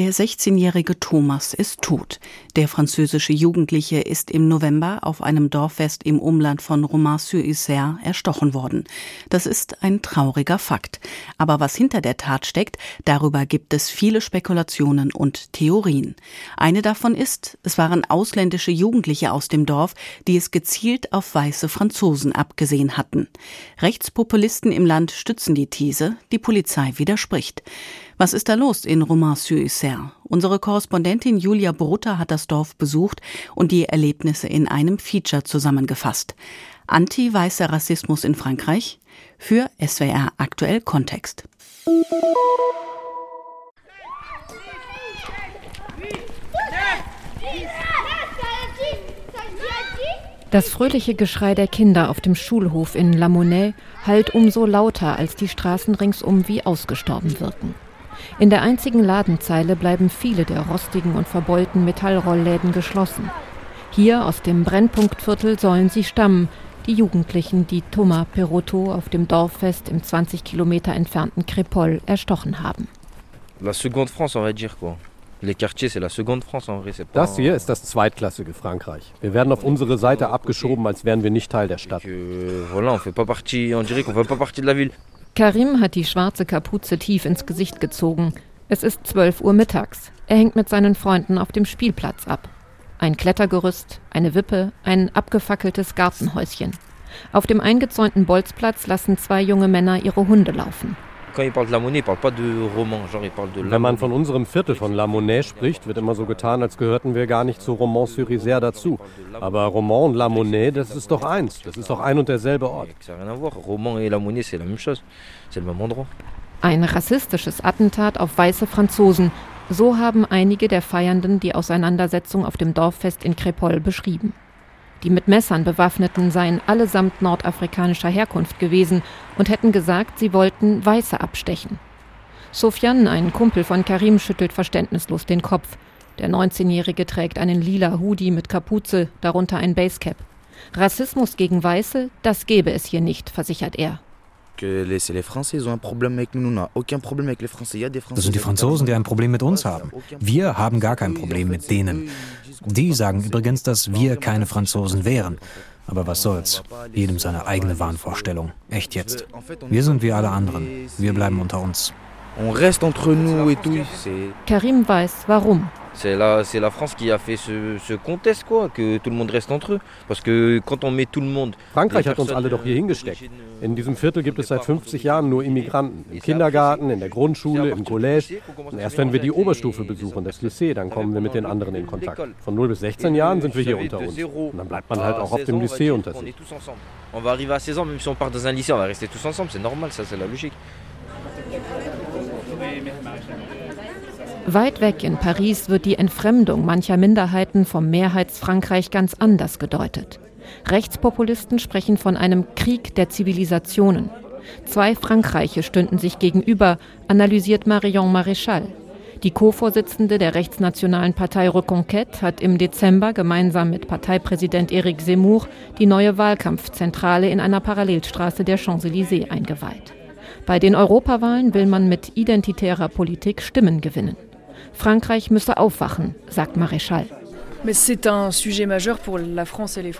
[0.00, 2.20] Der 16-jährige Thomas ist tot.
[2.56, 8.84] Der französische Jugendliche ist im November auf einem Dorffest im Umland von Romans-sur-Isère erstochen worden.
[9.28, 11.00] Das ist ein trauriger Fakt.
[11.36, 16.16] Aber was hinter der Tat steckt, darüber gibt es viele Spekulationen und Theorien.
[16.56, 19.92] Eine davon ist, es waren ausländische Jugendliche aus dem Dorf,
[20.26, 23.28] die es gezielt auf weiße Franzosen abgesehen hatten.
[23.82, 27.62] Rechtspopulisten im Land stützen die These, die Polizei widerspricht.
[28.20, 30.12] Was ist da los in Romans-sur-Isère?
[30.24, 33.22] Unsere Korrespondentin Julia Brutter hat das Dorf besucht
[33.54, 36.34] und die Erlebnisse in einem Feature zusammengefasst.
[36.86, 39.00] Anti-weißer Rassismus in Frankreich
[39.38, 41.44] für SWR aktuell Kontext.
[50.50, 53.72] Das fröhliche Geschrei der Kinder auf dem Schulhof in La Monnaie
[54.04, 57.74] hallt umso lauter, als die Straßen ringsum wie ausgestorben wirken.
[58.40, 63.30] In der einzigen Ladenzeile bleiben viele der rostigen und verbeulten Metallrollläden geschlossen.
[63.90, 66.48] Hier aus dem Brennpunktviertel sollen sie stammen,
[66.86, 72.88] die Jugendlichen, die Thomas Perotto auf dem Dorffest im 20 Kilometer entfernten Crépol erstochen haben.
[73.60, 74.96] La seconde France, on va dire quoi.
[77.12, 79.12] Das hier ist das zweitklassige Frankreich.
[79.20, 82.04] Wir werden auf unsere Seite abgeschoben, als wären wir nicht Teil der Stadt.
[85.36, 88.34] Karim hat die schwarze Kapuze tief ins Gesicht gezogen.
[88.68, 90.10] Es ist 12 Uhr mittags.
[90.26, 92.48] Er hängt mit seinen Freunden auf dem Spielplatz ab.
[92.98, 96.72] Ein Klettergerüst, eine Wippe, ein abgefackeltes Gartenhäuschen.
[97.32, 100.96] Auf dem eingezäunten Bolzplatz lassen zwei junge Männer ihre Hunde laufen.
[103.62, 107.14] Wenn man von unserem Viertel von La Monnaie spricht, wird immer so getan, als gehörten
[107.14, 108.98] wir gar nicht zu Romans-sur-Isère dazu.
[109.40, 111.62] Aber Romans und La Monnaie, das ist doch eins.
[111.62, 112.88] Das ist doch ein und derselbe Ort.
[116.62, 119.32] Ein rassistisches Attentat auf weiße Franzosen.
[119.70, 124.34] So haben einige der Feiernden die Auseinandersetzung auf dem Dorffest in Crépol beschrieben.
[125.02, 129.02] Die mit Messern bewaffneten seien allesamt nordafrikanischer Herkunft gewesen
[129.38, 131.78] und hätten gesagt, sie wollten Weiße abstechen.
[132.52, 135.78] Sofian, ein Kumpel von Karim, schüttelt verständnislos den Kopf.
[136.18, 140.16] Der 19-Jährige trägt einen lila Hoodie mit Kapuze, darunter ein Basecap.
[140.74, 144.00] Rassismus gegen Weiße, das gäbe es hier nicht, versichert er.
[148.16, 149.90] Das sind die Franzosen, die ein Problem mit uns haben.
[150.18, 152.08] Wir haben gar kein Problem mit denen.
[152.64, 155.38] Die sagen übrigens, dass wir keine Franzosen wären.
[155.86, 156.62] Aber was soll's?
[156.92, 158.52] Jedem seine eigene Wahnvorstellung.
[158.68, 159.26] Echt jetzt.
[159.68, 160.88] Wir sind wie alle anderen.
[160.98, 161.92] Wir bleiben unter uns.
[164.46, 165.68] Karim weiß, warum.
[165.92, 169.16] C'est la, c'est la France qui a fait ce, ce contest, quoi, que tout le
[169.16, 169.80] monde reste entre eux.
[170.08, 171.56] Parce que quand on met tout le monde.
[171.72, 173.30] Frankreich hat uns alle doch hier hingesteckt.
[173.60, 176.04] In diesem Viertel gibt es seit 50 Jahren nur Immigranten.
[176.10, 178.40] Im Kindergarten, in der Grundschule, im Collège.
[178.78, 181.86] Erst wenn wir die Oberstufe besuchen, das Lycée, dann kommen wir mit den anderen in
[181.86, 182.22] Kontakt.
[182.40, 184.16] Von 0 bis 16 Jahren sind wir hier unter uns.
[184.18, 186.34] Und dann bleibt man halt auch auf dem Lycée unter sich.
[187.12, 188.84] On va arriver à 16 ans, même si on part dans un lycée, on va
[188.84, 189.50] rester tous ensemble.
[189.50, 190.52] C'est normal, ça, c'est la logique.
[194.54, 200.18] Weit weg in Paris wird die Entfremdung mancher Minderheiten vom Mehrheitsfrankreich ganz anders gedeutet.
[200.66, 204.10] Rechtspopulisten sprechen von einem Krieg der Zivilisationen.
[204.64, 208.62] Zwei Frankreiche stünden sich gegenüber, analysiert Marion Maréchal.
[209.22, 215.46] Die Co-Vorsitzende der rechtsnationalen Partei Reconquête hat im Dezember gemeinsam mit Parteipräsident Éric Zemmour
[215.78, 219.92] die neue Wahlkampfzentrale in einer Parallelstraße der Champs-Élysées eingeweiht.
[220.46, 224.16] Bei den Europawahlen will man mit identitärer Politik Stimmen gewinnen.
[224.80, 227.04] Frankreich müsse aufwachen, sagt Maréchal.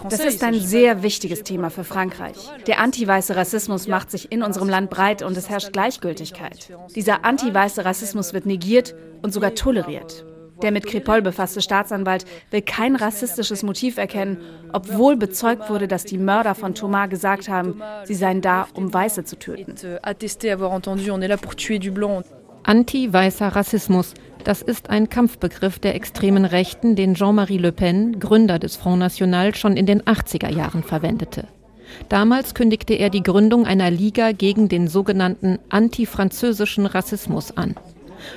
[0.09, 2.37] Das ist ein sehr wichtiges Thema für Frankreich.
[2.67, 6.71] Der anti-weiße Rassismus macht sich in unserem Land breit und es herrscht Gleichgültigkeit.
[6.95, 10.25] Dieser anti-weiße Rassismus wird negiert und sogar toleriert.
[10.63, 14.39] Der mit Krepol befasste Staatsanwalt will kein rassistisches Motiv erkennen,
[14.73, 19.25] obwohl bezeugt wurde, dass die Mörder von Thomas gesagt haben, sie seien da, um Weiße
[19.25, 19.75] zu töten.
[22.63, 24.15] Anti-weißer Rassismus,
[24.45, 29.55] das ist ein Kampfbegriff der extremen Rechten, den Jean-Marie Le Pen, Gründer des Front National,
[29.55, 31.49] schon in den 80er Jahren verwendete.
[32.09, 37.75] Damals kündigte er die Gründung einer Liga gegen den sogenannten antifranzösischen Rassismus an.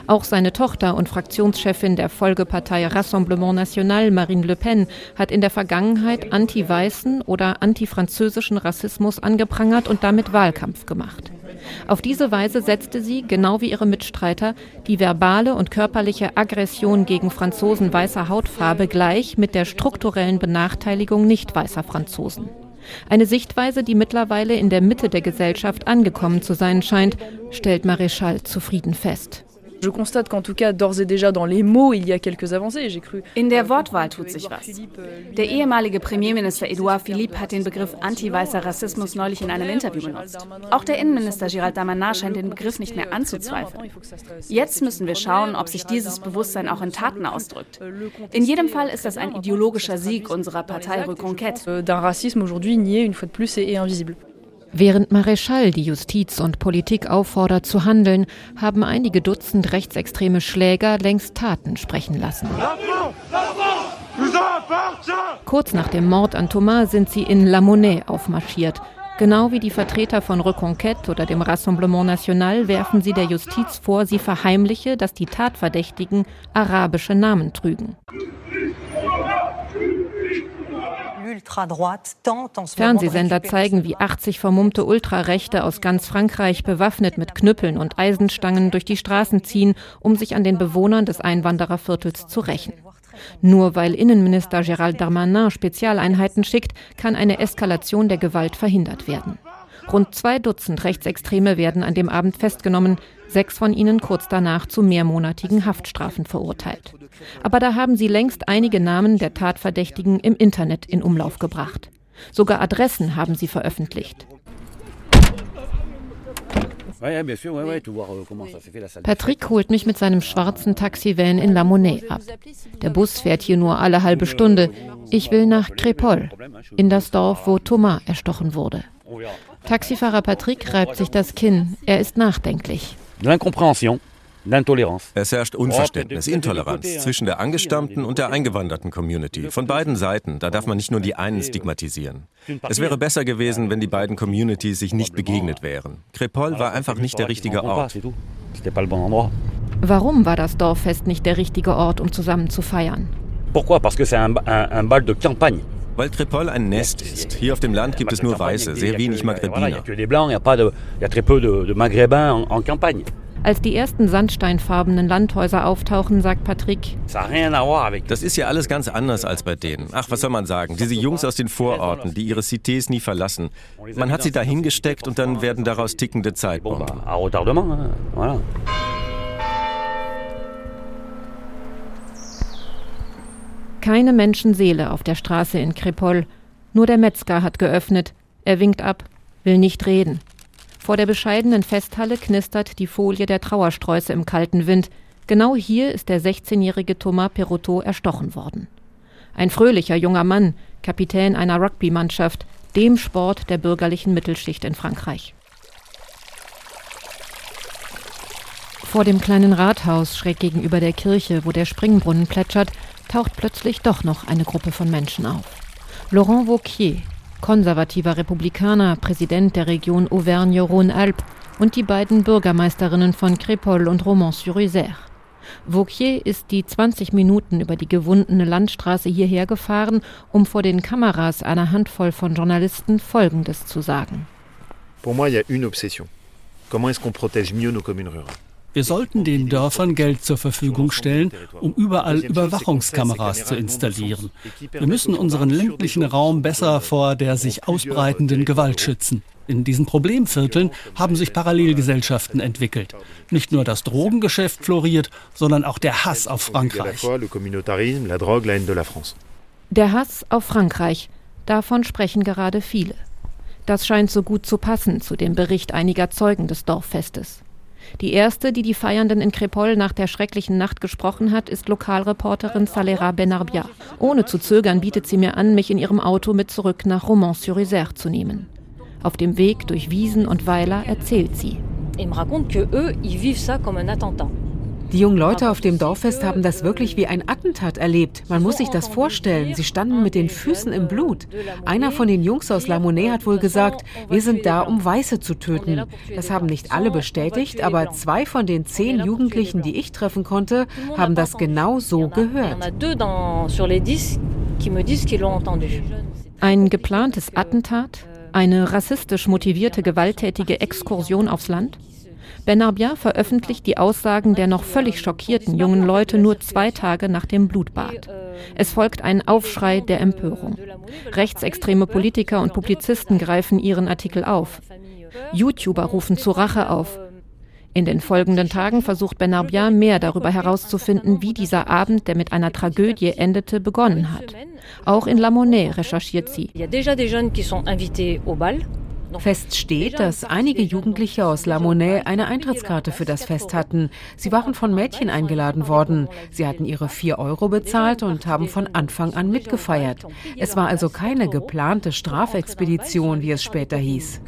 [0.07, 4.87] Auch seine Tochter und Fraktionschefin der Folgepartei Rassemblement National, Marine Le Pen,
[5.17, 11.31] hat in der Vergangenheit anti-weißen oder antifranzösischen Rassismus angeprangert und damit Wahlkampf gemacht.
[11.87, 14.55] Auf diese Weise setzte sie, genau wie ihre Mitstreiter,
[14.87, 21.55] die verbale und körperliche Aggression gegen Franzosen weißer Hautfarbe gleich mit der strukturellen Benachteiligung nicht
[21.55, 22.49] weißer Franzosen.
[23.09, 27.17] Eine Sichtweise, die mittlerweile in der Mitte der Gesellschaft angekommen zu sein scheint,
[27.51, 29.45] stellt Maréchal zufrieden fest.
[29.83, 32.53] Je constate qu'en tout cas, d'ores et déjà dans les mots, il y a quelques
[32.53, 32.89] avancées.
[32.89, 33.21] J'ai cru.
[33.35, 34.79] In der Wortwahl tut sich was.
[35.35, 40.47] Der ehemalige Premierminister Edouard Philippe hat den Begriff anti-weißer Rassismus neulich in einem Interview benutzt.
[40.71, 43.91] Auch der Innenminister Gérald Damanar scheint den Begriff nicht mehr anzuzweifeln.
[44.47, 47.81] Jetzt müssen wir schauen, ob sich dieses Bewusstsein auch in Taten ausdrückt.
[48.31, 51.67] In jedem Fall ist das ein ideologischer Sieg unserer Partei Reconquête.
[51.67, 54.15] Euh, d'un racisme aujourd'hui nié une fois de plus et invisible.
[54.75, 58.25] Während Maréchal die Justiz und Politik auffordert zu handeln,
[58.59, 62.49] haben einige Dutzend rechtsextreme Schläger längst Taten sprechen lassen.
[65.45, 68.81] Kurz nach dem Mord an Thomas sind sie in La Monnaie aufmarschiert.
[69.19, 74.07] Genau wie die Vertreter von Reconquête oder dem Rassemblement National werfen sie der Justiz vor,
[74.07, 77.95] sie verheimliche, dass die Tatverdächtigen arabische Namen trügen.
[82.75, 88.85] Fernsehsender zeigen, wie 80 vermummte Ultrarechte aus ganz Frankreich bewaffnet mit Knüppeln und Eisenstangen durch
[88.85, 92.73] die Straßen ziehen, um sich an den Bewohnern des Einwandererviertels zu rächen.
[93.41, 99.37] Nur weil Innenminister Gérald Darmanin Spezialeinheiten schickt, kann eine Eskalation der Gewalt verhindert werden.
[99.91, 102.97] Rund zwei Dutzend Rechtsextreme werden an dem Abend festgenommen,
[103.27, 106.93] sechs von ihnen kurz danach zu mehrmonatigen Haftstrafen verurteilt.
[107.41, 111.89] Aber da haben sie längst einige Namen der Tatverdächtigen im Internet in Umlauf gebracht.
[112.31, 114.27] Sogar Adressen haben sie veröffentlicht.
[119.03, 122.21] Patrick holt mich mit seinem schwarzen Taxivan in La Monnaie ab.
[122.81, 124.69] Der Bus fährt hier nur alle halbe Stunde.
[125.09, 126.29] Ich will nach Crépol,
[126.77, 128.85] in das Dorf, wo Thomas erstochen wurde.
[129.65, 131.77] Taxifahrer Patrick reibt sich das Kinn.
[131.85, 132.97] Er ist nachdenklich.
[135.15, 139.49] Es herrscht Unverständnis, Intoleranz zwischen der angestammten und der eingewanderten Community.
[139.49, 140.39] Von beiden Seiten.
[140.39, 142.23] Da darf man nicht nur die einen stigmatisieren.
[142.67, 145.97] Es wäre besser gewesen, wenn die beiden Communities sich nicht begegnet wären.
[146.13, 147.97] Crépol war einfach nicht der richtige Ort.
[149.81, 153.07] Warum war das Dorffest nicht der richtige Ort, um zusammen zu feiern?
[153.53, 153.79] Pourquoi?
[153.79, 155.59] Parce que c'est un, un, un bal de campagne.
[155.95, 157.33] Weil Tripol ein Nest ist.
[157.33, 159.83] Hier auf dem Land gibt es nur Weiße, sehr wenig Maghrebiner.
[163.43, 166.97] Als die ersten sandsteinfarbenen Landhäuser auftauchen, sagt Patrick.
[168.07, 169.89] Das ist ja alles ganz anders als bei denen.
[169.91, 170.77] Ach, was soll man sagen?
[170.77, 173.49] Diese Jungs aus den Vororten, die ihre Cités nie verlassen.
[173.95, 177.01] Man hat sie da hingesteckt und dann werden daraus tickende Zeitbomben.
[183.83, 186.25] Keine Menschenseele auf der Straße in Krepol.
[186.71, 188.13] Nur der Metzger hat geöffnet.
[188.45, 189.03] Er winkt ab,
[189.43, 190.21] will nicht reden.
[190.79, 194.89] Vor der bescheidenen Festhalle knistert die Folie der Trauersträuße im kalten Wind.
[195.27, 198.69] Genau hier ist der 16-jährige Thomas Perotto erstochen worden.
[199.35, 202.45] Ein fröhlicher junger Mann, Kapitän einer Rugby-Mannschaft,
[202.77, 205.35] dem Sport der bürgerlichen Mittelschicht in Frankreich.
[208.93, 212.71] Vor dem kleinen Rathaus schräg gegenüber der Kirche, wo der Springbrunnen plätschert,
[213.13, 215.45] taucht plötzlich doch noch eine Gruppe von Menschen auf.
[216.09, 216.97] Laurent Wauquier,
[217.41, 221.23] konservativer Republikaner, Präsident der Region Auvergne-Rhône-Alpes
[221.59, 224.95] und die beiden Bürgermeisterinnen von Crépol und Romans-sur-Isère.
[225.67, 230.01] Vauquier ist die 20 Minuten über die gewundene Landstraße hierher gefahren,
[230.31, 234.25] um vor den Kameras einer Handvoll von Journalisten Folgendes zu sagen.
[235.03, 236.07] Pour moi, il y a une obsession.
[236.71, 238.52] Comment est-ce qu'on protège mieux nos communes rurales?
[238.73, 241.31] Wir sollten den Dörfern Geld zur Verfügung stellen,
[241.61, 244.31] um überall Überwachungskameras zu installieren.
[244.71, 249.21] Wir müssen unseren ländlichen Raum besser vor der sich ausbreitenden Gewalt schützen.
[249.45, 252.95] In diesen Problemvierteln haben sich Parallelgesellschaften entwickelt.
[253.29, 257.03] Nicht nur das Drogengeschäft floriert, sondern auch der Hass auf Frankreich.
[259.69, 261.09] Der Hass auf Frankreich,
[261.45, 262.95] davon sprechen gerade viele.
[263.65, 267.43] Das scheint so gut zu passen zu dem Bericht einiger Zeugen des Dorffestes.
[268.01, 272.67] Die erste, die die Feiernden in Crépol nach der schrecklichen Nacht gesprochen hat, ist Lokalreporterin
[272.67, 273.65] Salera Benarbia.
[273.99, 277.95] Ohne zu zögern bietet sie mir an, mich in ihrem Auto mit zurück nach Romans-sur-Isère
[277.95, 278.47] zu nehmen.
[279.03, 281.57] Auf dem Weg durch Wiesen und Weiler erzählt sie.
[281.97, 284.29] Ils me racontent que eux, ils vivent ça comme un attentat.
[284.93, 288.29] Die jungen Leute auf dem Dorffest haben das wirklich wie ein Attentat erlebt.
[288.29, 289.55] Man muss sich das vorstellen.
[289.55, 291.27] Sie standen mit den Füßen im Blut.
[291.65, 295.19] Einer von den Jungs aus La Monnaie hat wohl gesagt, wir sind da, um Weiße
[295.19, 295.81] zu töten.
[296.15, 300.67] Das haben nicht alle bestätigt, aber zwei von den zehn Jugendlichen, die ich treffen konnte,
[300.95, 302.57] haben das genau so gehört.
[306.39, 308.05] Ein geplantes Attentat?
[308.31, 311.79] Eine rassistisch motivierte gewalttätige Exkursion aufs Land?
[312.45, 317.47] Benarbia veröffentlicht die Aussagen der noch völlig schockierten jungen Leute nur zwei Tage nach dem
[317.47, 318.09] Blutbad.
[318.55, 320.57] Es folgt ein Aufschrei der Empörung.
[321.11, 324.61] Rechtsextreme Politiker und Publizisten greifen ihren Artikel auf.
[325.31, 326.99] YouTuber rufen zu Rache auf.
[327.75, 332.51] In den folgenden Tagen versucht Benarbia mehr darüber herauszufinden, wie dieser Abend, der mit einer
[332.51, 334.35] Tragödie endete, begonnen hat.
[334.85, 336.51] Auch in La Monnaie recherchiert sie.
[339.19, 343.89] Fest steht, dass einige Jugendliche aus La Monnaie eine Eintrittskarte für das Fest hatten.
[344.17, 346.07] Sie waren von Mädchen eingeladen worden.
[346.31, 350.05] Sie hatten ihre vier Euro bezahlt und haben von Anfang an mitgefeiert.
[350.37, 354.21] Es war also keine geplante Strafexpedition, wie es später hieß.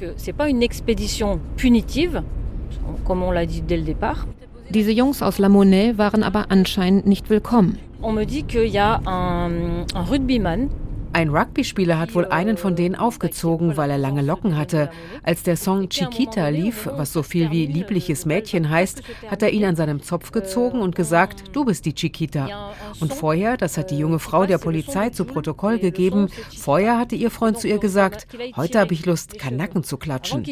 [4.69, 7.77] Diese Jungs aus La Monnaie waren aber anscheinend nicht willkommen.
[8.01, 10.69] On me dit qu'il y a un, un rugbyman
[11.15, 14.89] ein Rugby-Spieler hat wohl einen von denen aufgezogen, weil er lange Locken hatte.
[15.23, 19.63] Als der Song Chiquita lief, was so viel wie liebliches Mädchen heißt, hat er ihn
[19.63, 22.73] an seinem Zopf gezogen und gesagt, du bist die Chiquita.
[22.99, 27.31] Und vorher, das hat die junge Frau der Polizei zu Protokoll gegeben, vorher hatte ihr
[27.31, 30.43] Freund zu ihr gesagt, heute habe ich Lust, Kanacken zu klatschen.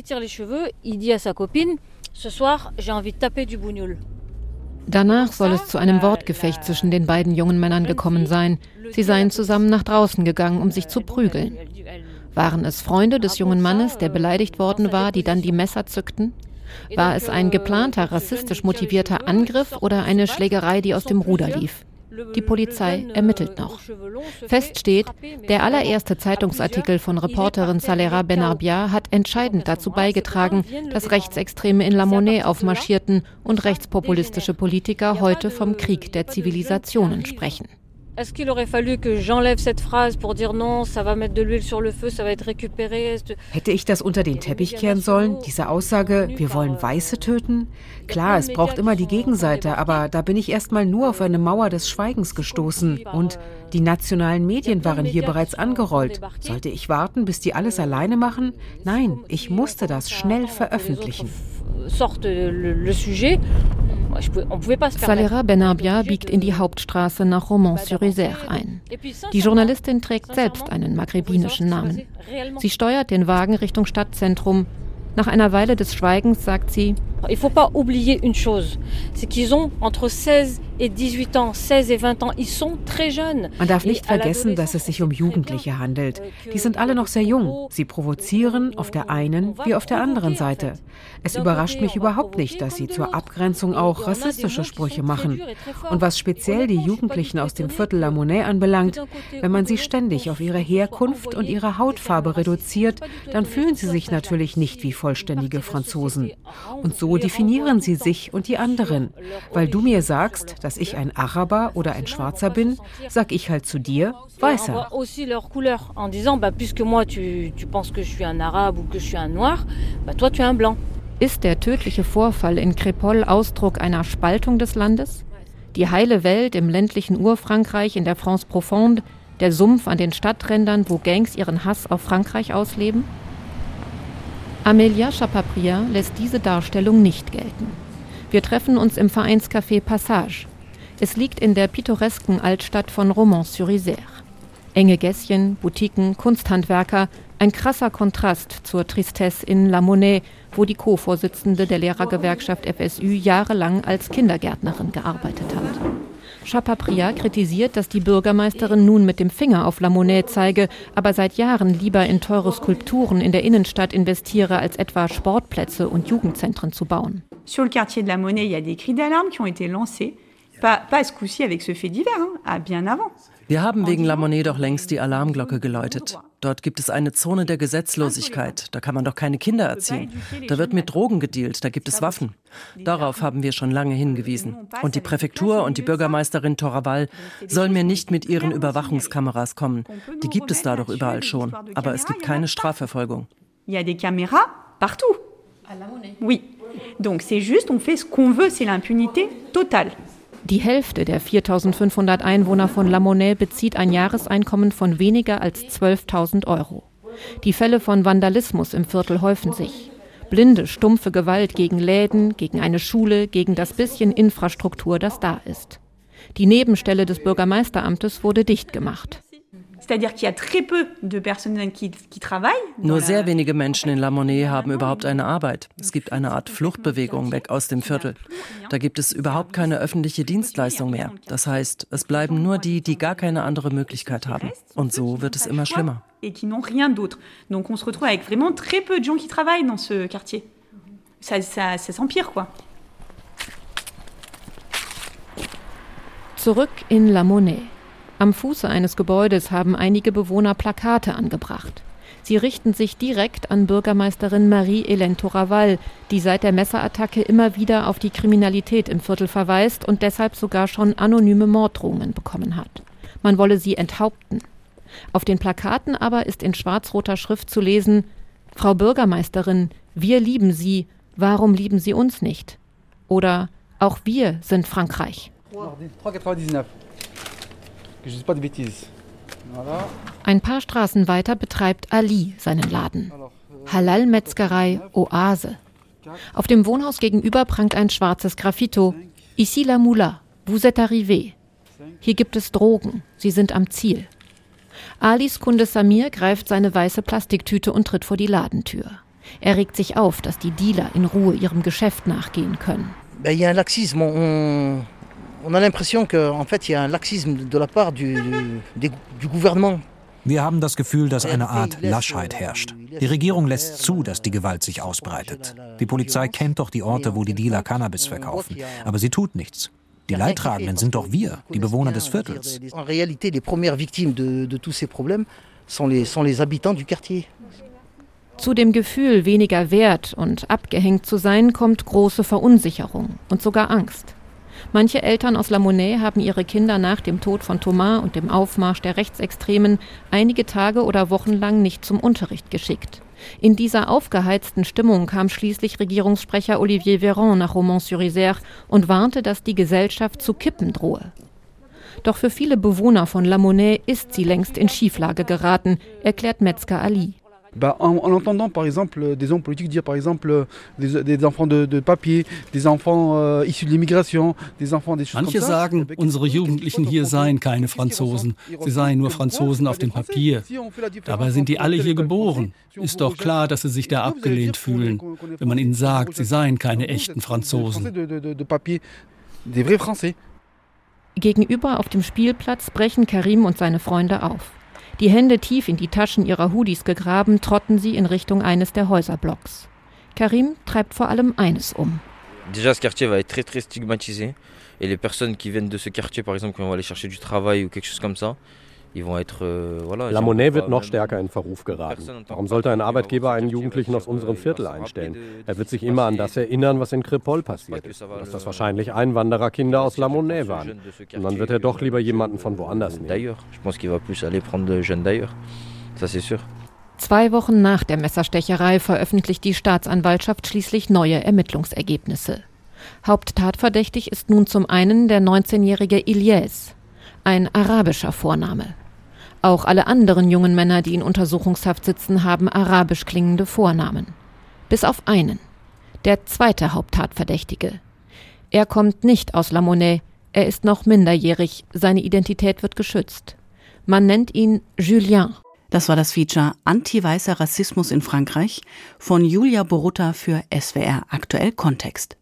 [4.88, 8.60] Danach soll es zu einem Wortgefecht zwischen den beiden jungen Männern gekommen sein.
[8.92, 11.58] Sie seien zusammen nach draußen gegangen, um sich zu prügeln.
[12.36, 16.34] Waren es Freunde des jungen Mannes, der beleidigt worden war, die dann die Messer zückten?
[16.96, 21.86] War es ein geplanter, rassistisch motivierter Angriff oder eine Schlägerei, die aus dem Ruder lief?
[22.36, 23.79] Die Polizei ermittelt noch.
[24.48, 25.08] Fest steht,
[25.50, 32.05] der allererste Zeitungsartikel von Reporterin Salera Benarbia hat entscheidend dazu beigetragen, dass Rechtsextreme in La
[32.05, 37.67] Monnaie aufmarschierten und rechtspopulistische Politiker heute vom Krieg der Zivilisationen sprechen.
[38.15, 41.41] Est-ce qu'il aurait fallu que j'enlève cette phrase pour dire non, ça va mettre de
[41.41, 43.17] l'huile sur le feu, ça va être récupéré?
[43.51, 47.70] Hätte ich das unter den Teppich kehren sollen, diese Aussage, wir wollen Weiße töten?
[48.05, 51.70] Klar, es braucht immer die Gegenseite, aber da bin ich erstmal nur auf eine Mauer
[51.70, 53.39] des Schweigens gestoßen und
[53.74, 56.22] die nationalen Medien waren hier bereits angerollt.
[56.39, 58.53] Sollte ich warten, bis die alles alleine machen?
[58.84, 61.32] Nein, ich musste das schnell veröffentlichen.
[64.98, 68.82] Salera Benabia biegt in die Hauptstraße nach Romans-sur-Isère ein.
[69.32, 72.01] Die Journalistin trägt selbst einen maghrebinischen Namen.
[72.60, 74.65] Sie steuert den Wagen Richtung Stadtzentrum.
[75.15, 76.96] Nach einer Weile des Schweigens sagt sie,
[77.30, 78.80] Il faut pas oublier une chose,
[79.13, 83.12] c'est qu'ils ont entre 16 et 18 ans, 16 et 20 ans, ils sont très
[83.12, 83.50] jeunes.
[83.60, 86.22] Man darf nicht vergessen, dass es sich um Jugendliche handelt.
[86.51, 87.68] Die sind alle noch sehr jung.
[87.72, 90.74] Sie provozieren auf der einen wie auf der anderen Seite.
[91.24, 95.42] Es überrascht mich überhaupt nicht, dass sie zur Abgrenzung auch rassistische Sprüche machen.
[95.89, 99.01] Und was speziell die Jugendlichen aus dem Viertel La Monnaie anbelangt,
[99.39, 103.00] wenn man sie ständig auf ihre Herkunft und ihre Hautfarbe reduziert,
[103.32, 106.32] dann fühlen sie sich natürlich nicht wie vollständige Franzosen.
[106.82, 109.13] Und so definieren sie sich und die anderen.
[109.51, 112.77] Weil du mir sagst, dass ich ein Araber oder ein Schwarzer bin,
[113.10, 114.91] sag ich halt zu dir, Weißer.
[121.20, 125.24] Ist der tödliche Vorfall in Crépol Ausdruck einer Spaltung des Landes?
[125.75, 129.03] Die heile Welt im ländlichen Urfrankreich in der France Profonde,
[129.39, 133.03] der Sumpf an den Stadträndern, wo Gangs ihren Hass auf Frankreich ausleben?
[134.65, 137.67] Amelia Chapapria lässt diese Darstellung nicht gelten.
[138.32, 140.46] Wir treffen uns im Vereinscafé Passage.
[141.01, 143.98] Es liegt in der pittoresken Altstadt von Romans-sur-Isère.
[144.74, 150.22] Enge Gässchen, Boutiquen, Kunsthandwerker, ein krasser Kontrast zur Tristesse in La Monnaie,
[150.53, 156.12] wo die Co-Vorsitzende der Lehrergewerkschaft FSU jahrelang als Kindergärtnerin gearbeitet hat.
[156.46, 161.34] Chapapria kritisiert, dass die Bürgermeisterin nun mit dem Finger auf La Monnaie zeige, aber seit
[161.36, 166.86] Jahren lieber in teure Skulpturen in der Innenstadt investiere, als etwa Sportplätze und Jugendzentren zu
[166.86, 167.24] bauen.
[167.46, 169.68] Sur le quartier de la Monnaie, il y a des cris d'alarme qui ont été
[169.68, 170.16] lancés.
[170.62, 172.14] Pas, pas ce coup-ci avec ce fait divers,
[172.46, 173.12] hein, bien avant.
[173.48, 176.18] Wir haben wegen La Monnaie doch längst die Alarmglocke geläutet.
[176.44, 178.68] Dort gibt es eine Zone der Gesetzlosigkeit.
[178.72, 180.12] Da kann man doch keine Kinder erziehen.
[180.50, 182.34] Da wird mit Drogen gedealt, da gibt es Waffen.
[182.76, 184.58] Darauf haben wir schon lange hingewiesen.
[184.82, 187.08] Und die Präfektur und die Bürgermeisterin Toraval
[187.48, 189.86] sollen mir nicht mit ihren Überwachungskameras kommen.
[190.22, 191.56] Die gibt es da doch überall schon.
[191.76, 193.28] Aber es gibt keine Strafverfolgung.
[193.66, 194.46] Il y a des caméras
[194.82, 195.16] partout.
[196.20, 196.42] Oui.
[197.00, 199.92] Donc c'est juste, on fait ce qu'on veut, c'est l'impunité totale.
[200.46, 206.48] Die Hälfte der 4500 Einwohner von La Monnaie bezieht ein Jahreseinkommen von weniger als 12.000
[206.48, 206.84] Euro.
[207.46, 209.90] Die Fälle von Vandalismus im Viertel häufen sich.
[210.30, 215.80] Blinde, stumpfe Gewalt gegen Läden, gegen eine Schule, gegen das bisschen Infrastruktur, das da ist.
[216.38, 219.23] Die Nebenstelle des Bürgermeisteramtes wurde dicht gemacht.
[222.78, 225.70] Nur sehr wenige Menschen in La Monnaie haben überhaupt eine Arbeit.
[225.80, 228.16] Es gibt eine Art Fluchtbewegung weg aus dem Viertel.
[228.70, 231.12] Da gibt es überhaupt keine öffentliche Dienstleistung mehr.
[231.28, 234.52] Das heißt, es bleiben nur die, die gar keine andere Möglichkeit haben.
[234.75, 236.02] Und so wird es immer schlimmer.
[236.22, 237.20] Et qui n'ont rien d'autre.
[237.50, 240.44] Donc on se retrouve avec vraiment très peu de gens qui travaillent dans ce quartier.
[241.20, 242.48] Ça, ça, ça s'empire, quoi.
[246.38, 247.63] Zurück in La Monnaie.
[248.24, 251.84] Am Fuße eines Gebäudes haben einige Bewohner Plakate angebracht.
[252.22, 255.77] Sie richten sich direkt an Bürgermeisterin Marie-Hélène Toraval,
[256.10, 260.70] die seit der Messerattacke immer wieder auf die Kriminalität im Viertel verweist und deshalb sogar
[260.70, 262.82] schon anonyme Morddrohungen bekommen hat.
[263.24, 264.39] Man wolle sie enthaupten.
[265.12, 268.06] Auf den Plakaten aber ist in schwarz-roter Schrift zu lesen:
[268.56, 270.88] Frau Bürgermeisterin, wir lieben Sie,
[271.18, 272.58] warum lieben Sie uns nicht?
[273.10, 273.50] Oder
[273.80, 275.30] auch wir sind Frankreich.
[275.53, 276.63] 3,99.
[280.24, 283.12] Ein paar Straßen weiter betreibt Ali seinen Laden.
[283.72, 285.57] Halal-Metzgerei Oase.
[286.33, 288.93] Auf dem Wohnhaus gegenüber prangt ein schwarzes Graffito.
[289.38, 291.33] Ici la Moula, vous êtes arrivé.
[292.00, 294.05] Hier gibt es Drogen, sie sind am Ziel.
[295.00, 298.86] Alis Kunde Samir greift seine weiße Plastiktüte und tritt vor die Ladentür.
[299.39, 302.93] Er regt sich auf, dass die Dealer in Ruhe ihrem Geschäft nachgehen können.
[303.25, 304.05] Il y a un laxisme.
[304.05, 304.86] On,
[305.46, 308.16] on a l'impression qu'en fait, il y a un laxisme de la part du,
[308.76, 309.80] du, du gouvernement.
[310.26, 312.74] Wir haben das Gefühl, dass eine Art Laschheit herrscht.
[312.80, 315.54] Die Regierung lässt zu, dass die Gewalt sich ausbreitet.
[315.82, 318.56] Die Polizei kennt doch die Orte, wo die Dealer Cannabis verkaufen.
[318.86, 319.70] Aber sie tut nichts.
[320.10, 322.60] Die Leidtragenden sind doch wir, die Bewohner des Viertels.
[322.72, 325.26] En réalité, les premières victimes de, de tous ces problèmes
[325.68, 327.26] sont les, sont les habitants du quartier.
[328.38, 334.16] Zu dem Gefühl, weniger wert und abgehängt zu sein, kommt große Verunsicherung und sogar Angst.
[334.72, 338.29] Manche Eltern aus La Monnaie haben ihre Kinder nach dem Tod von Thomas und dem
[338.29, 339.79] Aufmarsch der Rechtsextremen
[340.10, 343.01] einige Tage oder Wochen lang nicht zum Unterricht geschickt.
[343.39, 349.55] In dieser aufgeheizten Stimmung kam schließlich Regierungssprecher Olivier Véran nach Romans-sur-Isère und warnte, dass die
[349.55, 351.12] Gesellschaft zu kippen drohe.
[352.03, 356.82] Doch für viele Bewohner von La Monnaie ist sie längst in Schieflage geraten, erklärt Metzger
[356.82, 357.13] Ali.
[357.55, 360.48] Bah, en, en, entendant par exemple des hommes politiques dire par exemple
[360.79, 365.05] des, des enfants de, de, papier, des enfants euh, issus de l'immigration, des enfants des
[365.05, 365.48] choses Manche comme ça.
[365.48, 370.44] sagen, unsere Jugendlichen hier seien keine Franzosen, sie seien nur Franzosen auf dem Papier.
[371.05, 372.53] Dabei sind die alle hier geboren.
[372.75, 375.00] Ist doch klar, dass sie sich da abgelehnt fühlen,
[375.37, 377.94] wenn man ihnen sagt, sie seien keine echten Franzosen.
[381.16, 384.51] Gegenüber auf dem Spielplatz brechen Karim und seine Freunde auf.
[385.00, 388.90] Die Hände tief in die Taschen ihrer Hoodies gegraben, trotten sie in Richtung eines der
[388.90, 389.68] Häuserblocks.
[390.16, 392.00] Karim treibt vor allem eines um.
[392.53, 394.36] Déjà, ce quartier va être très très stigmatisé.
[394.79, 397.08] Et les personnes qui viennent de ce quartier, par exemple, quand on va aller chercher
[397.08, 398.36] du travail ou quelque chose comme ça,
[398.96, 402.25] La Monnaie wird noch stärker in Verruf geraten.
[402.27, 405.16] Warum sollte ein Arbeitgeber einen Jugendlichen aus unserem Viertel einstellen?
[405.46, 408.01] Er wird sich immer an das erinnern, was in Crépol passiert ist.
[408.01, 410.82] Dass das wahrscheinlich Einwandererkinder aus La Monnaie waren.
[411.16, 413.36] Und dann wird er doch lieber jemanden von woanders nehmen.
[416.98, 422.44] Zwei Wochen nach der Messerstecherei veröffentlicht die Staatsanwaltschaft schließlich neue Ermittlungsergebnisse.
[423.06, 426.75] Haupttatverdächtig ist nun zum einen der 19-jährige Ilyes,
[427.24, 428.75] ein arabischer Vorname.
[429.44, 434.08] Auch alle anderen jungen Männer, die in Untersuchungshaft sitzen, haben arabisch klingende Vornamen.
[434.70, 435.38] Bis auf einen.
[436.06, 437.82] Der zweite Haupttatverdächtige.
[438.51, 440.01] Er kommt nicht aus La Monnaie,
[440.32, 443.36] er ist noch minderjährig, seine Identität wird geschützt.
[443.86, 445.36] Man nennt ihn Julien.
[445.70, 448.62] Das war das Feature Anti-weißer Rassismus in Frankreich
[448.98, 452.16] von Julia Borutta für SWR Aktuell Kontext.